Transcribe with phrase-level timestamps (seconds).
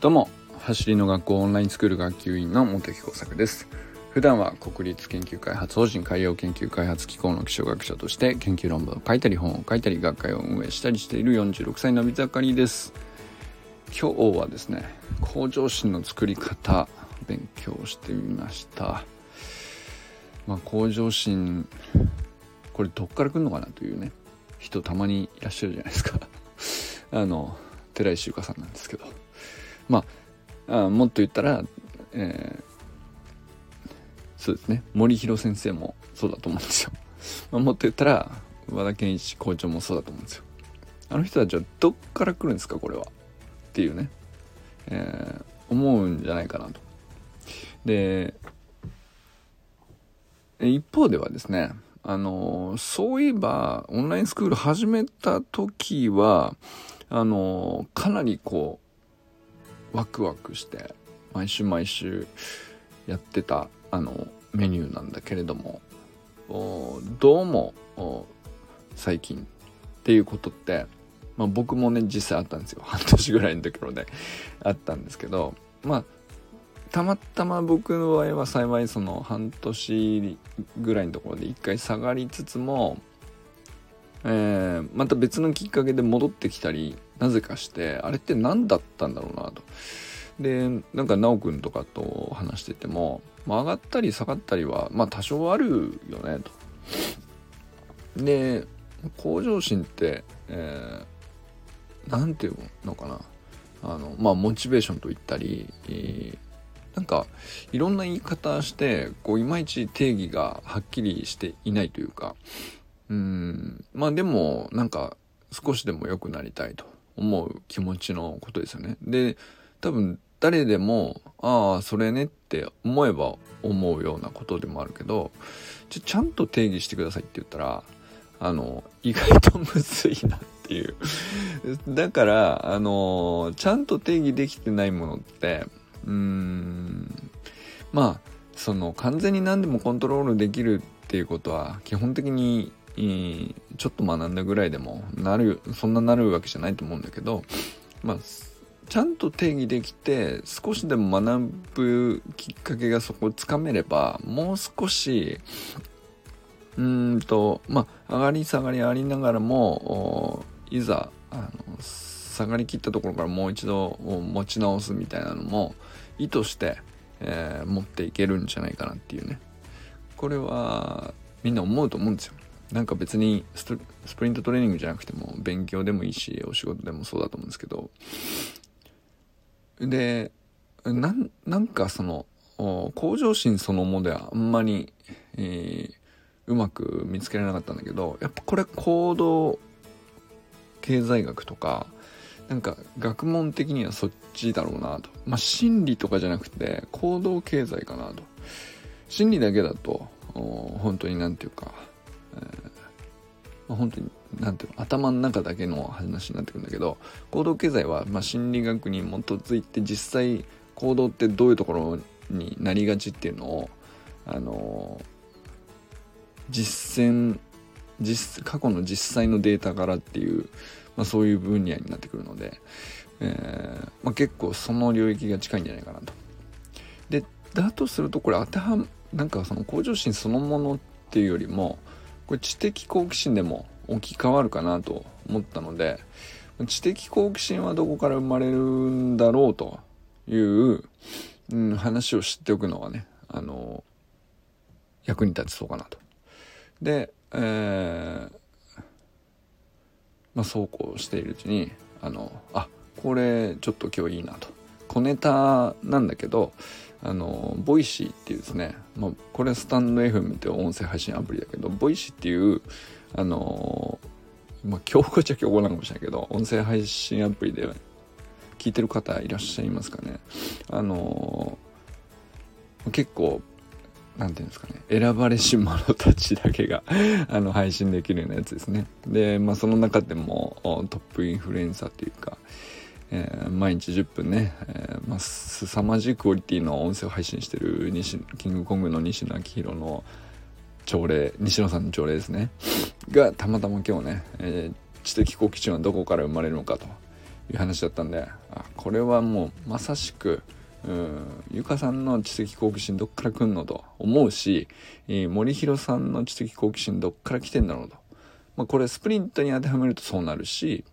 [0.00, 0.28] どうも
[0.60, 3.66] 走りの学校オンラインスクール学級委員の茂木耕作です。
[4.12, 12.92] 普段は国立研究開発法人海洋研究開発機構の気象学者として研究論文を書いたり本を書いたり学会を運営したりしている46歳のび盛りです。
[13.88, 14.84] 今日はですね
[15.20, 16.86] 向上心の作り方
[17.26, 19.02] 勉強してみました。
[20.46, 21.68] まあ向上心
[22.72, 24.12] これどっから来るのかなというね
[24.60, 26.20] 人たまにいらっしゃるじゃないですか。
[27.10, 27.56] あの
[27.94, 29.04] 寺石由香さんなんですけど。
[29.88, 30.04] ま
[30.68, 31.64] ああもっと言ったら、
[32.12, 33.90] えー、
[34.36, 34.82] そうですね。
[34.94, 36.92] 森弘先生もそうだと思うんですよ、
[37.52, 38.30] まあ、もっと言ったら
[38.70, 40.44] 和田健一校長もそうだと思うんですよ。
[41.10, 43.02] あの人たちはどっから来るんですかこれは？
[43.02, 43.06] っ
[43.72, 44.10] ていうね、
[44.88, 46.80] えー、思うんじゃないかなと。
[47.84, 48.34] で
[50.60, 56.56] 一方ではですねあのそういえばオンラインスクール始めた時は
[57.08, 58.87] あのかなりこう
[59.92, 60.94] ワクワクして
[61.32, 62.26] 毎週毎週
[63.06, 65.80] やってたあのメニューなんだけれども
[67.20, 67.74] どうも
[68.94, 70.86] 最近っていうことって、
[71.36, 72.82] まあ、僕もね実際あったんですよ。
[72.84, 74.06] 半年ぐらいのところで
[74.62, 76.04] あったんですけどまあ
[76.90, 80.38] たまたま僕の場合は幸いその半年
[80.80, 82.98] ぐらいのところで一回下がりつつも、
[84.24, 89.62] えー、また別のきっかけで戻ってきたりなぜかしてあれって何だったんだろうなと。
[90.40, 96.38] でなんか奈くんとかと話してても、まあ、上がったり下がったりはまあ多少あるよね
[98.16, 98.24] と。
[98.24, 98.66] で
[99.16, 103.20] 向上心って、えー、ていうのかな
[103.82, 106.38] あのまあモチベーションと言ったり、えー、
[106.94, 107.26] なんか
[107.72, 112.34] いろんな言い方してこういまいち定義がはっきりしていないというか
[113.08, 115.16] うんまあでもなんか
[115.52, 116.84] 少しでも良くなりたいと
[117.18, 118.96] 思う気持ちのことですよね。
[119.02, 119.36] で、
[119.80, 125.30] 多分誰でも、ああ、それねって思えば思うようなことでもあるけど、
[125.90, 127.82] ちちゃんと定義してくださいって言ったら、
[128.40, 130.94] あの、意外とむずいなっていう。
[131.88, 135.66] だから、あの、ちゃんと定義できてないものって、
[136.06, 137.30] うーん、
[137.92, 142.72] まあ、その完全に何でもコントロールできるっていうことは基本的に
[143.78, 147.44] ちょっと学んだぐらいでもなるそんななるわけじゃないと思うんだけど
[148.02, 148.18] まあ
[148.88, 155.38] ちゃんと定義できて少しでも学ぶきっかけがそこをつかめればもう少し
[156.76, 165.74] うんとまあ上がり下がりありながらもいざあの下がりきったところからもう一度持ち直すみたいなのも
[166.18, 166.78] 意図して、
[167.20, 169.40] えー、持っていけるんじゃないかなっていうね。
[170.16, 172.34] これはみんな思うと思うんですよ。
[172.72, 173.64] なんか別にス
[174.16, 177.90] プリントトレーニングじゃなくても勉強でもいいしお仕事でもそうだと思うんですけど。
[179.80, 180.32] で
[180.84, 184.92] なんなんかその向上心そのものではあんまり、
[185.36, 185.92] えー、
[186.46, 189.58] うまく見つけられなかったんだけどやっぱこれ行動
[190.80, 191.86] 経済学とか
[192.48, 195.10] なんか学問的にはそっちだろうなと。
[195.26, 198.22] まあ心理とかじゃなくて行動経済かなと。
[199.08, 201.74] 心理だけだと本当に何て言うか
[203.68, 206.96] まあ、本当に何ていうの頭の中だけの話になってくるんだけど
[207.30, 210.44] 行動経済はま心理学に基づいて実際
[210.74, 211.98] 行動ってどういうところ
[212.30, 213.70] になりがちっていうのを
[214.26, 215.00] あの
[216.50, 217.38] 実践
[218.00, 220.48] 実過去の実際のデータからっていう、
[220.96, 222.60] まあ、そういう分野になってくるので、
[223.20, 226.12] えーまあ、結構その領域が近いんじゃないかなと。
[227.10, 227.24] で
[227.54, 228.78] だとするとこれ当ては
[229.12, 230.78] なんかその向上心そのものっ
[231.10, 231.78] ていうよりも
[232.28, 235.98] これ知的好奇心でも置き換わるかなと思ったので
[236.66, 239.80] 知的好奇心はどこから生まれるんだろうと
[240.28, 240.84] いう、
[241.50, 243.82] うん、話を知っておくのはねあの
[245.06, 245.98] 役に立ちそうかなと。
[246.82, 248.30] で、えー、
[250.34, 252.68] まあ、そうこうしているうちにあのあ
[253.02, 254.48] これちょっと今日いいなと
[254.86, 256.52] 小ネタなんだけど
[257.02, 262.60] あの Voicy っていうですね、まあ、これスタンド FM って音声配信アプリだけど Voicy っていう
[263.14, 263.98] あの
[264.64, 267.68] まあ競合っちゃ競合なのかもしれないけど音声配信アプリで
[268.58, 270.18] 聞いてる方いらっしゃいますかね。
[270.70, 271.56] あの
[272.90, 273.40] 結構
[274.16, 276.82] なんていうんですかね選ばれし者たちだけが
[277.30, 278.86] あの配信できるようなやつですね。
[279.06, 280.56] でまあその中でも
[280.90, 282.36] トップインフルエンサーっていうか
[283.10, 290.04] えー、毎日10分ね、えー、まあ、凄まじいクオリティの音声を配信してる西キングコングの西野昭弘の
[290.84, 292.50] 朝礼西野さんの朝礼ですね。
[293.10, 296.86] がたまたま今日ね、えー、知的好奇心はどこから生まれるのかと。
[297.50, 300.42] いう話だったんであこれはもうまさしく
[300.84, 304.68] うんゆかさんの知的好奇心どっから来んのと思うし、
[305.08, 307.96] えー、森弘さんの知的好奇心どっから来てんだろうと、
[308.56, 310.84] まあ、これスプリントに当てはめるとそうなるし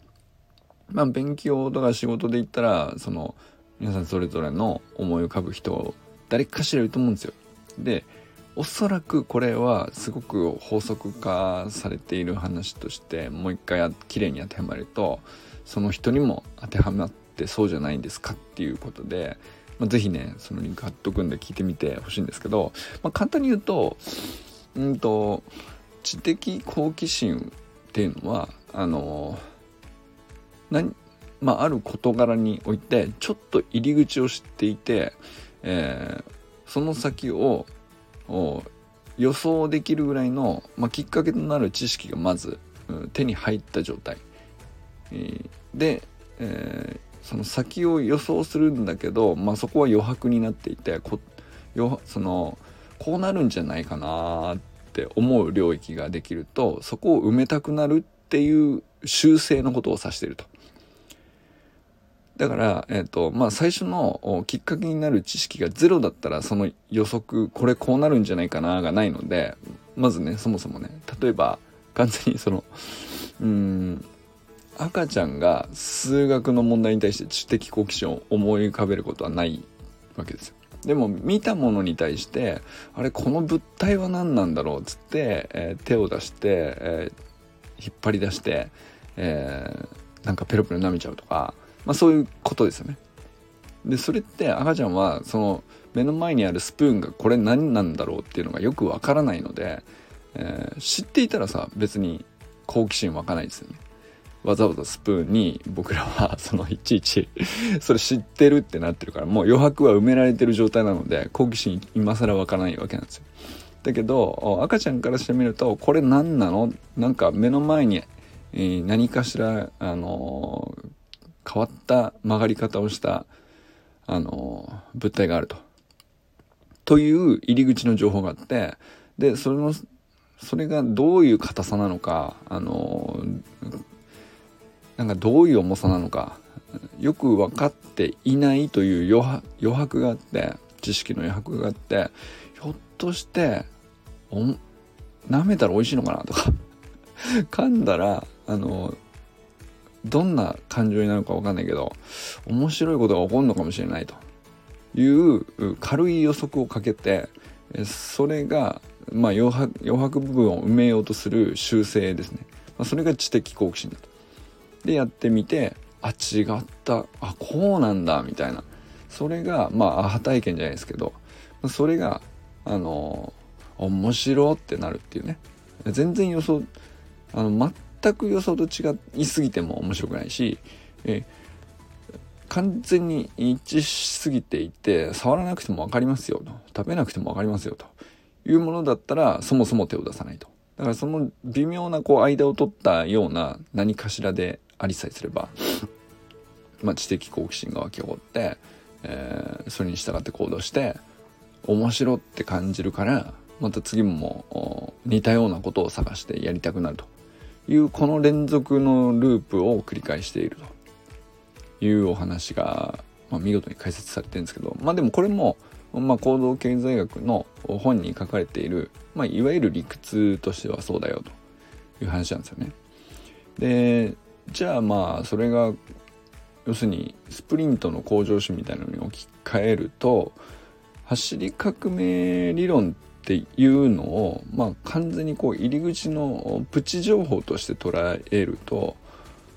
[0.92, 3.36] まあ勉強とか仕事で言ったらその
[3.80, 5.94] 皆さんそれぞれの思い浮かぶ人
[6.30, 7.34] 誰かしらいると思うんですよ。
[7.78, 8.06] で
[8.56, 15.20] おそらくこれはすごく法則化されている話としてもう一回きれいに当てはまると
[15.66, 19.38] その人にも当てはまってそうじゃないんですかっていうことで、
[19.78, 22.72] まあ、ぜひねそのリンク貼っとくんで聞いてみてほしいんですけど、
[23.04, 23.98] まあ、簡単に言うと
[24.76, 25.44] うんと
[26.04, 27.52] 知的好奇心
[27.90, 29.38] っていうのはあの
[30.72, 30.96] 何
[31.42, 35.14] まあ、ある事柄においてちょっと入り口を知っていて、
[35.64, 36.32] えー、
[36.66, 37.66] その先を
[39.18, 42.58] 予想できるぐらいの、まあ、きっかけとなる知識がまず、
[42.88, 44.18] うん、手に入った状態、
[45.12, 46.02] えー、で、
[46.40, 51.20] えー、その先を予想するんだけど、まあ、そこは余白になっていてこ
[51.76, 52.58] よその
[52.98, 54.58] こうなるんじゃないかなっ
[54.94, 60.46] て思う領域ができるとそこを埋めたくなるっていう修正のことを指していると。
[62.38, 69.56] だから、えっ、ー、と、まあ、最初のきっかけになる知識がゼロだったら、その予測、これこうなるんじゃないかな、がないので、
[69.96, 70.90] まずね、そもそもね、
[71.22, 71.60] 例えば、
[71.94, 72.64] 完全にその、
[73.42, 74.06] うん、
[74.78, 79.64] 赤ちゃんが数学の問題に対して知的好奇心を思い浮かべることはない
[80.16, 80.56] わけですよ。
[80.86, 82.62] でも見たものに対して
[82.94, 86.38] あれこの物体は何なんだろうっつって、えー、手を出して、
[86.80, 88.68] えー、引っ張り出して、
[89.18, 91.56] えー、なんかペロペロ舐めちゃうとか
[91.86, 92.98] まあ、そういうことですよね。
[93.86, 99.84] でそれって赤ちゃんはその目の前にあるスプーンがこれ何なんだろうっていうのがよくわからないので、
[100.34, 102.26] えー、知っていたらさ別に
[102.66, 103.76] 好奇心湧かないですよね。
[104.44, 107.30] わざわざスプーンに僕らはそのいちいち
[107.80, 113.24] それ知ってるってなってるからもう余白は埋められてる状態なので好奇心今更湧かないわけなんですよ。
[113.84, 116.74] だけど赤ちゃんからしてみるとこれ何なの？
[116.98, 118.04] なんか目の前に
[118.54, 120.76] 何かしらあの
[121.52, 123.26] 変わった曲がり方をした、
[124.08, 125.58] あの、物体があると。
[126.86, 128.76] という入り口の情報があって、
[129.18, 129.74] で、それの、
[130.42, 133.20] それがどういう硬さなのか、あの、
[134.98, 136.38] なんかどういう重さなのか、
[137.00, 139.22] よく分かっていないという
[139.62, 142.10] 余白があって、知識の余白があって、
[142.54, 143.66] ひょっとして、
[144.30, 144.42] お
[145.30, 146.52] 舐めたら美味しいのかなとか
[147.52, 148.96] 噛んだら、あの、
[150.06, 151.94] どんな感情になるか分かんないけど
[152.48, 154.16] 面白いことが起こるのかもしれないと。
[154.98, 157.28] いう軽い予測をかけて
[157.84, 158.82] それが、
[159.12, 162.40] まあ、余白余白部分を埋めようとする修正ですね、
[162.78, 164.08] まあ、それが知的好奇心だと。
[164.86, 167.06] でやってみてあ違った。
[167.20, 168.22] あこうなんだ。
[168.22, 168.64] みたいな。
[169.10, 171.14] それがまあアハ体験じゃないですけど
[171.68, 172.22] それが
[172.64, 173.34] あの
[173.78, 175.38] 面白ってなるっていうね。
[175.86, 176.62] 全然予想
[177.34, 177.50] あの
[178.06, 180.60] 全く予想と違いすぎても面白くないし、
[181.06, 181.24] え
[182.50, 186.52] 完全に一致しすぎていて触らなくても分かりますよと。
[186.76, 187.86] 食べなくても分かりますよと。
[188.48, 190.48] いうものだったらそもそも手を出さないと。
[190.78, 195.50] だからその微妙なこう間を取ったような何かしらでありさえすれば、
[196.84, 198.58] まあ、知的好奇心が湧き起こって、
[199.04, 200.98] えー、それに従って行動して
[201.66, 207.15] 面白って感じるからまた次も似たようなことを探してやりたくなると。
[207.68, 210.58] いうこの連続のループを繰り返している
[211.80, 215.58] というお話が、まあ、見事に解説されてるんですけどまあでもこれも、
[215.94, 222.72] まあ、行動経済学の本に書かれている、まあ、いわゆる理屈としてはそうだよという話なんですよね。
[223.58, 224.16] で
[224.52, 225.74] じゃあまあそれが
[226.66, 230.34] 要するにスプリントの向上心みたいなのに置き換えると
[231.06, 238.96] 走り革命理論っていうのを、まあ、完全にこう入り口のプチ情報として捉えると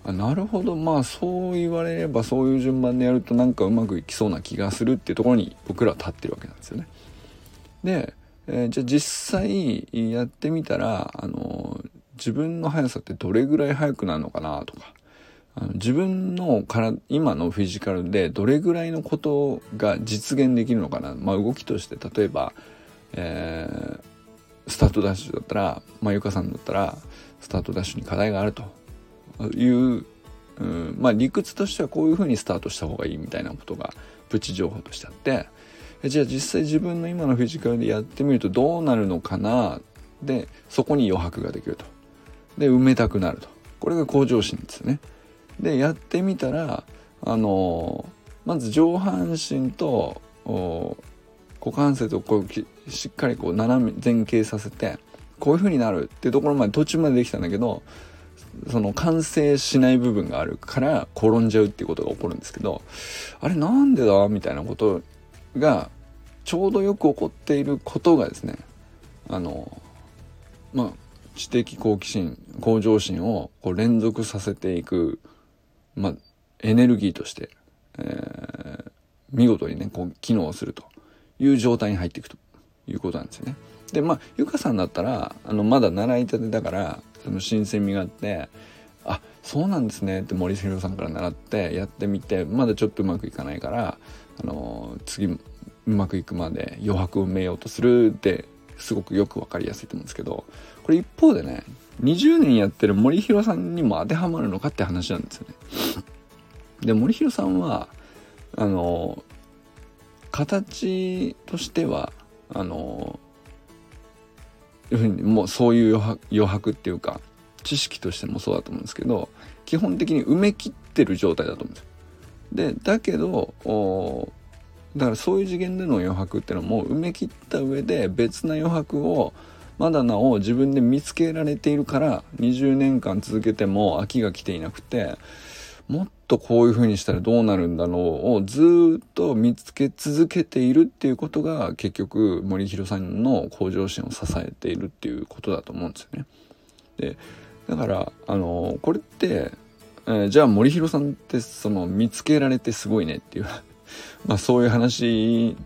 [0.07, 6.89] あなるほどまあそう言われればそういう順番でやるとなんかうまくいきそうな気がするっていうところに僕らは立ってるわけなんですよね。
[7.85, 8.15] で、
[8.47, 11.79] えー、じゃあ実際やってみたらあの
[12.17, 14.95] 自分の速さってどれぐらい速くなるのかなとか
[15.57, 22.55] あの自分のから今のフィジカルでどれぐらいのことが実現できるのかな、まあ、動きとして例えば
[23.13, 26.99] えー、スタートダッシュだったら、まあ、ゆかさんだったら、
[27.41, 28.65] スタートダッシュに課題があると
[29.55, 30.05] いう、
[30.59, 33.93] うん、まあ理屈としてはこういうふうにスタートした方がいいみたいなことが
[34.29, 35.49] プチ情報としてあって、
[36.09, 39.81] じゃあ実際自分の今のフィジカルでやってみるとどうなるのかな？
[40.23, 41.85] で、そこに余白ができると。
[42.59, 43.49] で、埋めたくなると。
[43.81, 44.99] これが向上心ですよね。
[45.61, 46.85] でやってみたら
[47.23, 48.09] あの
[48.47, 50.21] まず上半身と
[51.61, 54.99] 股関節をこうしっかりこう斜め前傾させて
[55.39, 57.83] こういう風になるっていうところまで途中までできたんだけど
[58.71, 62.83] その完成しない部分があるから転んじゃうっていうことが起こるんですけど
[63.41, 65.03] あれなんでだみたいなこと
[65.57, 65.91] が
[66.45, 68.57] ちょうどよく起こっていることがですね
[69.29, 69.81] あの
[70.73, 70.93] まあ
[71.35, 75.21] 知的好奇心向上心をこう連続させていく、
[75.95, 76.15] まあ、
[76.61, 77.51] エネルギーとして、
[77.99, 78.91] えー、
[79.33, 80.85] 見事にねこう機能すると。
[81.39, 82.37] いう状態に入っていくと
[82.87, 83.57] いうことなんですよね。
[83.93, 88.49] でまあゆかさんだったらあのまだ習いたてだからその新鮮味があって
[89.05, 93.99] あそうなんですねって森弘さんから習ってやってみてまだちょっとうまくいかないから
[94.41, 95.39] あの次う
[95.87, 98.45] まくいくまで余白を埋めようとするって
[98.77, 100.45] すごくよく分かりやすいと思うんですけど
[100.83, 101.65] これ一方でね
[102.03, 105.55] 20年やってる森弘さんにも当てはまるのかって話なんですよね。
[106.81, 107.89] で森弘さんは
[108.57, 109.25] あの
[110.31, 112.13] 形としては
[112.55, 113.19] あの
[114.91, 117.21] もうそういう余白っていうか
[117.63, 119.29] 知識としてもそうだと思うんですけど
[119.67, 121.89] 基本的に埋め切ってる状態だと思うんですよ。
[122.53, 123.53] でだけど
[124.97, 129.35] だからそういう次元での余白っていうのも埋め切った上で別な余白を
[129.79, 135.19] まだなお自分で見つけられているから20年間続けても飽きが来ていなくて
[135.89, 146.27] もっとこういう風にしたらどうなるんだろうをずっと見つけ続けているっていうことが結局森弘さんの向上心を支えているっていうことだと思うんですよね。
[146.99, 147.17] で
[147.69, 149.53] だからあのこれって、
[150.07, 153.47] えー、じゃあ森弘さんってその見つけられてすごいねっていう
[154.27, 155.57] まあそういう話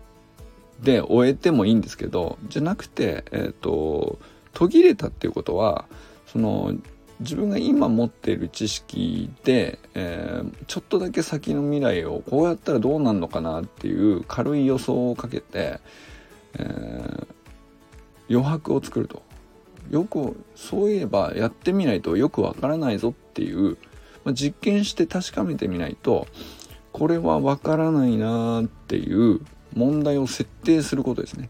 [0.81, 4.19] で終えてもいいんですけどじゃなくてえっ、ー、と
[4.53, 5.85] 途切れたっていうことは
[6.27, 6.73] その
[7.19, 15.79] 自分が今持っている知識で、えー、ちょっとだけ先の未来をこうやったらどうなるのかなっていう軽い予想をかけて、
[16.55, 17.27] えー、
[18.29, 19.21] 余白を作ると
[19.89, 23.77] よくそういえばやってみないとよくわからないぞっていう、
[24.23, 26.27] まあ、実験して確かめてみないと
[26.91, 29.41] これはわからないなっていう
[29.75, 31.49] 問題を設定することですね。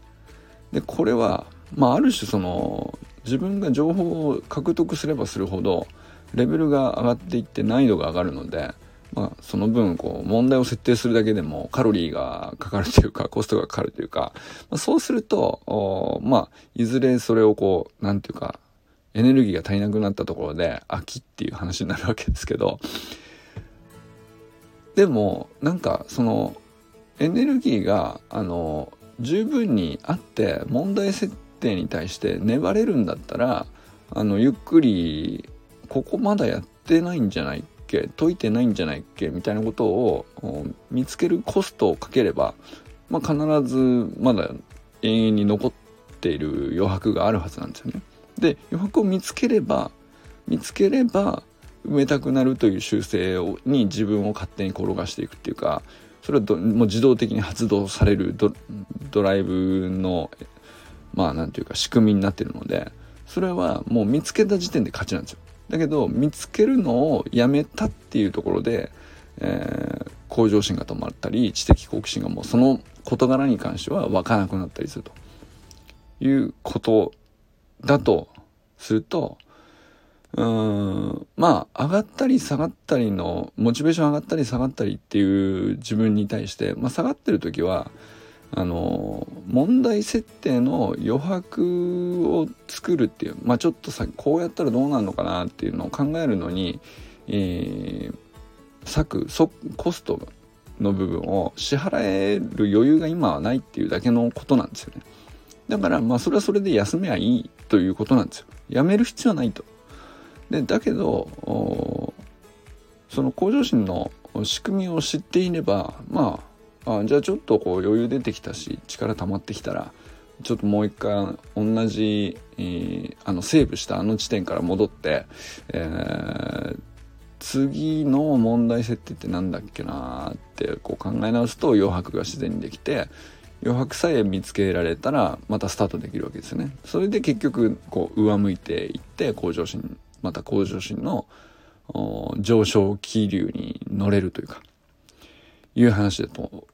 [0.72, 5.86] でこれはまあある種その自分が情報を獲得すればするほど
[6.34, 8.74] レベルが上がっていって難易度が上がるので、
[9.12, 14.32] まあ、その分こう問題を設定するだけでもカロリーがかかるというかコストがかかるというか、
[14.70, 18.58] まあ、そうするとまあいずれそれをこう何て言うか
[19.14, 22.80] エネルギーが足りなくなったところで飽きっていう話になるわけですけど
[24.96, 26.56] でもなんかその
[27.20, 33.66] エネルギーがあの十分にあって問題設定に対して粘れるんだったら
[34.10, 35.48] あのゆっくり
[35.88, 40.26] ここまだやってないんじゃないっけ解いてないんじゃないっけみたいなことを
[40.90, 42.54] 見つけるコストをかければ、
[43.08, 43.34] まあ、必
[43.68, 44.50] ずまだ
[45.02, 45.72] 永遠に残っ
[46.20, 48.02] ている余白があるはずなんですよね。
[48.38, 49.90] で余白を見つければ
[50.46, 51.42] 見つければ
[51.86, 55.82] 埋めたくなるという習性をに自分を勝手に転がしていくっていうか
[56.22, 58.34] それはもう自動的に発動される
[59.10, 60.30] ドライブの
[61.14, 62.92] まあなんていうか仕組みになってるので
[63.26, 65.38] それはもう見つけた時点で勝ちなんですよ。
[65.70, 68.92] だけど見つけるのをやめたっていうところで、
[69.38, 75.12] えー、向上心が止まったり知的好奇心がもうその事柄に関しては湧かなくなったりすると
[76.20, 77.12] いうこと
[77.82, 78.28] だと
[78.76, 79.38] すると
[80.36, 87.90] うんまあ上がったり下がったりのモチベーション上がったり下がったりっていう自分に対して、まあ、下がってる時は
[88.52, 96.80] あの問題設定の余白を作るっていうまあちょっとさこうやったらどうなるのかなっていうのを考えるのに、
[97.26, 98.16] えー、
[98.84, 100.28] 割くコスト
[100.80, 105.02] の部分を支払える余裕が今はないっていうだけのことなんですよね。
[105.68, 108.46] だからまあそれはそれで休めばいいということなんですよ。
[108.68, 109.64] やめる必要はないと。
[110.50, 111.28] でだけど
[113.08, 114.10] その向上心の
[114.42, 116.53] 仕組みを知っていればまあ
[116.86, 119.92] あじゃあちょっとこう余裕出てきたし力溜まってきたら
[120.42, 125.26] ちょっともう一回同じ、えー、あのセーブしたあの地点から戻って、
[125.68, 126.78] えー、
[127.38, 133.08] 次の問題設定って何だっけなってこう考え直すと余白が自然にできて
[133.62, 136.76] 余白さえ見つけられたらまたスタートできるわけですよね。
[136.84, 141.26] それで結局こう上向いていって向上心また向上心の
[142.38, 144.62] 上昇気流に乗れるというか
[145.74, 146.66] いう話だと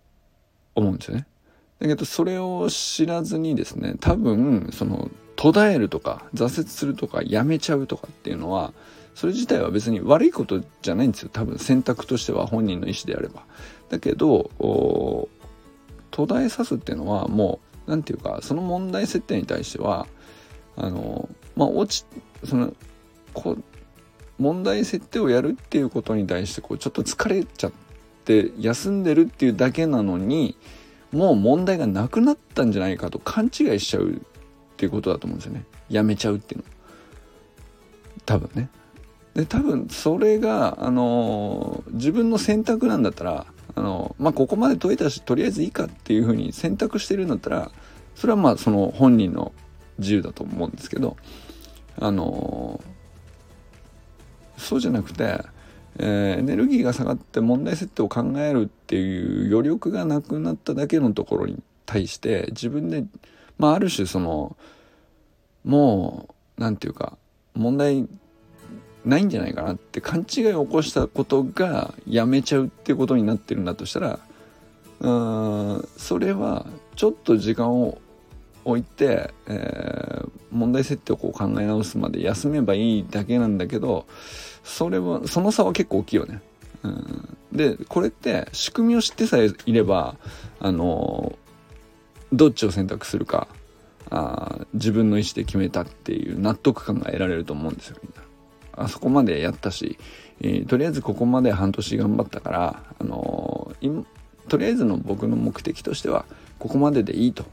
[0.80, 1.26] 思うんですよね。
[1.80, 8.74] だけどそれを知らずにですね多分その途絶えるとか挫折するとかやめちゃうとかっていうのは
[9.14, 13.44] それ自体は別に悪いことじゃないんですよ多分選択としては本人の意思であれば
[13.88, 14.50] だけど
[16.10, 20.06] 途絶えさすっていうのはもう何て言うかその問題設定に対しては
[20.76, 22.06] あのまあ落ち
[22.44, 22.74] その
[23.32, 23.56] こ
[24.38, 27.72] 問題設定をやるっていうことに対してこうちょっと疲れちゃっ
[28.24, 30.56] て休んでるっていうだけなのに
[31.12, 34.16] もう問題がなくなったんじゃないかと勘違いしちゃうっ
[34.76, 35.64] ていうことだと思うんですよね。
[35.88, 36.64] やめちゃうっていうの。
[38.26, 38.68] 多分ね。
[39.34, 47.70] で多分それがあの自分の選択なんだったらあのまあここまで解いたしとりあえずいいかっていうふうに選択してるんだったら
[48.14, 49.52] それはまあその本人の
[49.98, 51.16] 自由だと思うんですけど
[51.98, 52.80] あの
[54.56, 55.42] そうじゃなくて、
[56.02, 63.04] えー、エネルギーが下がって問題設定を考えるっていう余力がなくなっただけのところに対して自分で、
[63.58, 64.56] まあ、ある種その
[65.64, 67.18] もう何て言うか
[67.54, 68.08] 問題
[69.04, 74.18] ないんじゃないかなって勘違いを起こしたことがやめちゃうってことになってるんだとしたら
[75.00, 76.66] うんそれは
[76.96, 77.98] ちょっと時間を
[78.64, 84.06] 置いて、えー、問題設定をこう考え直すまで休めばいいだけなんだけど
[84.64, 86.42] それはその差は結構大きいよね。
[86.82, 90.16] うん、でこれって仕組みを知ってさえいれば
[90.60, 91.36] あの
[92.32, 93.48] どっちを選択するか
[94.08, 98.22] あ自分の意思で決めたっていう納得感が得られると思うんですよみんな。
[98.72, 99.98] あそこまでやったし、
[100.40, 104.04] えー、とりあえずここまで半年頑張ったから、あのー、
[104.48, 106.24] とりあえずの僕の目的としては
[106.58, 107.44] ここまででいいと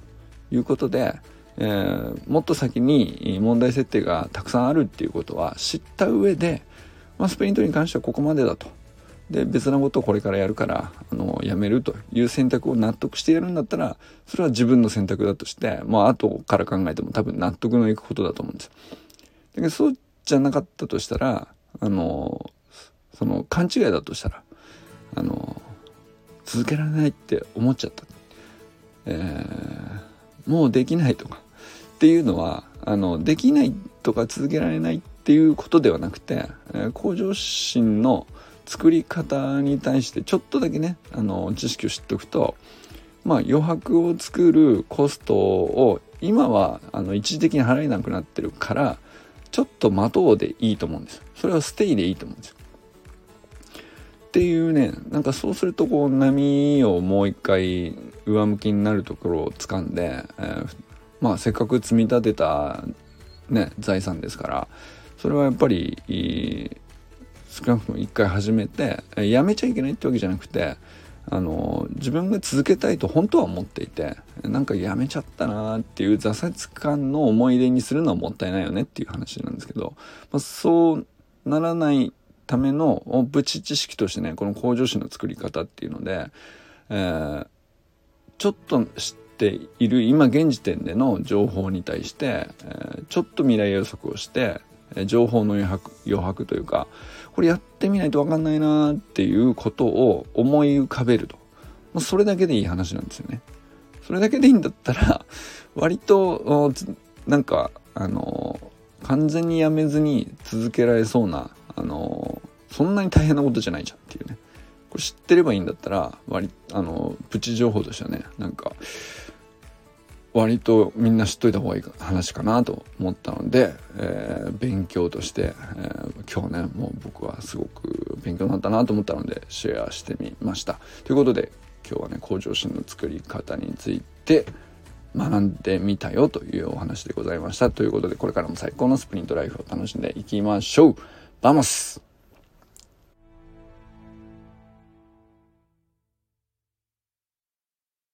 [0.51, 1.19] いうことで、
[1.57, 6.61] えー、もっと先に問題設定がたくさんあるっていうことは知った上で、
[7.17, 8.67] まあ、スプリントに関してはここまでだと。
[9.29, 18.69] で別なことをこれからやるからあのやめるという選択を納得してやるんだったらそれは自分の選択だとしてまあ後から考えても多分納得のいくことだと思うんです。
[18.69, 18.75] だ
[19.55, 21.47] けどそうじゃなかったとしたら
[21.79, 22.51] あの
[23.13, 24.43] その勘違いだとしたら
[25.15, 25.61] あの
[26.45, 28.03] 続けられないって思っちゃった、
[29.07, 29.99] えー、
[30.47, 31.39] もうできないとか。
[31.97, 38.27] っていうのはあのできないとか続けられないっていうことではなくて、え、向上心の
[38.67, 42.55] 作り方に対してちょっとだけねあの知識を知っておくと
[43.25, 48.97] まあ余白を作るコストを今はあの一時的に払えなくなってるから
[49.49, 51.23] ちょっと待とうでいいと思うんです。
[51.35, 52.57] それはステイでいいと思うんですよ。
[54.27, 60.75] っていうねなんかそうするとこう波をもう一回上向きになるところを掴んで、えー、
[61.21, 62.83] まあせっかく積み立てた
[63.49, 64.67] ね財産ですから
[65.17, 65.97] それはやっぱり
[67.49, 70.75] 少なくとも一回始めてやめちゃいけないってわけじゃなくて
[71.29, 79.93] あの自分が続けたいと本当は思っていてなんかやめちゃったなーっていう挫折感の思い出にするのはもったいないよねっていう話なんですけど、
[80.31, 81.07] まあ、そう
[81.45, 82.13] ならない
[82.47, 86.31] ためのプチ知識としてねこの向上心の作り方っていうので、
[86.89, 87.47] えー、
[88.37, 94.61] ちょっと知っている今現時点での情報に対して、えー、ちょっと未来予測をして
[95.05, 96.87] 情報の余白余白というか
[97.33, 101.35] これやってみないと分かんないなっていうことを思い浮かべると、
[101.93, 103.41] まあ、それだけでいい話なんですよね。
[104.01, 105.25] それだけでいいんだったら
[105.75, 106.71] 割と
[107.27, 108.59] なんかあの
[109.03, 114.37] 完全にやめずに続けられそうなあのそんなに大変なことじゃないじゃんっていうね
[114.89, 118.73] これ知ってればいいんだったら割あのプチ情報としてはねなんか
[120.33, 130.79] 割とみんな知っといた方がいい話かなと思ったので、えー、勉強として、えー、今日ねもう僕はすごく勉強になったなと思ったのでシェアしてみました。
[131.05, 131.51] ということで
[131.89, 134.45] 今日はね向上心の作り方について
[135.15, 137.71] 学んでみたよというお話でございました。
[137.71, 140.95] ということでこれからも最高のスプリントライフを楽しんでいきましょう。
[141.41, 142.01] Vamos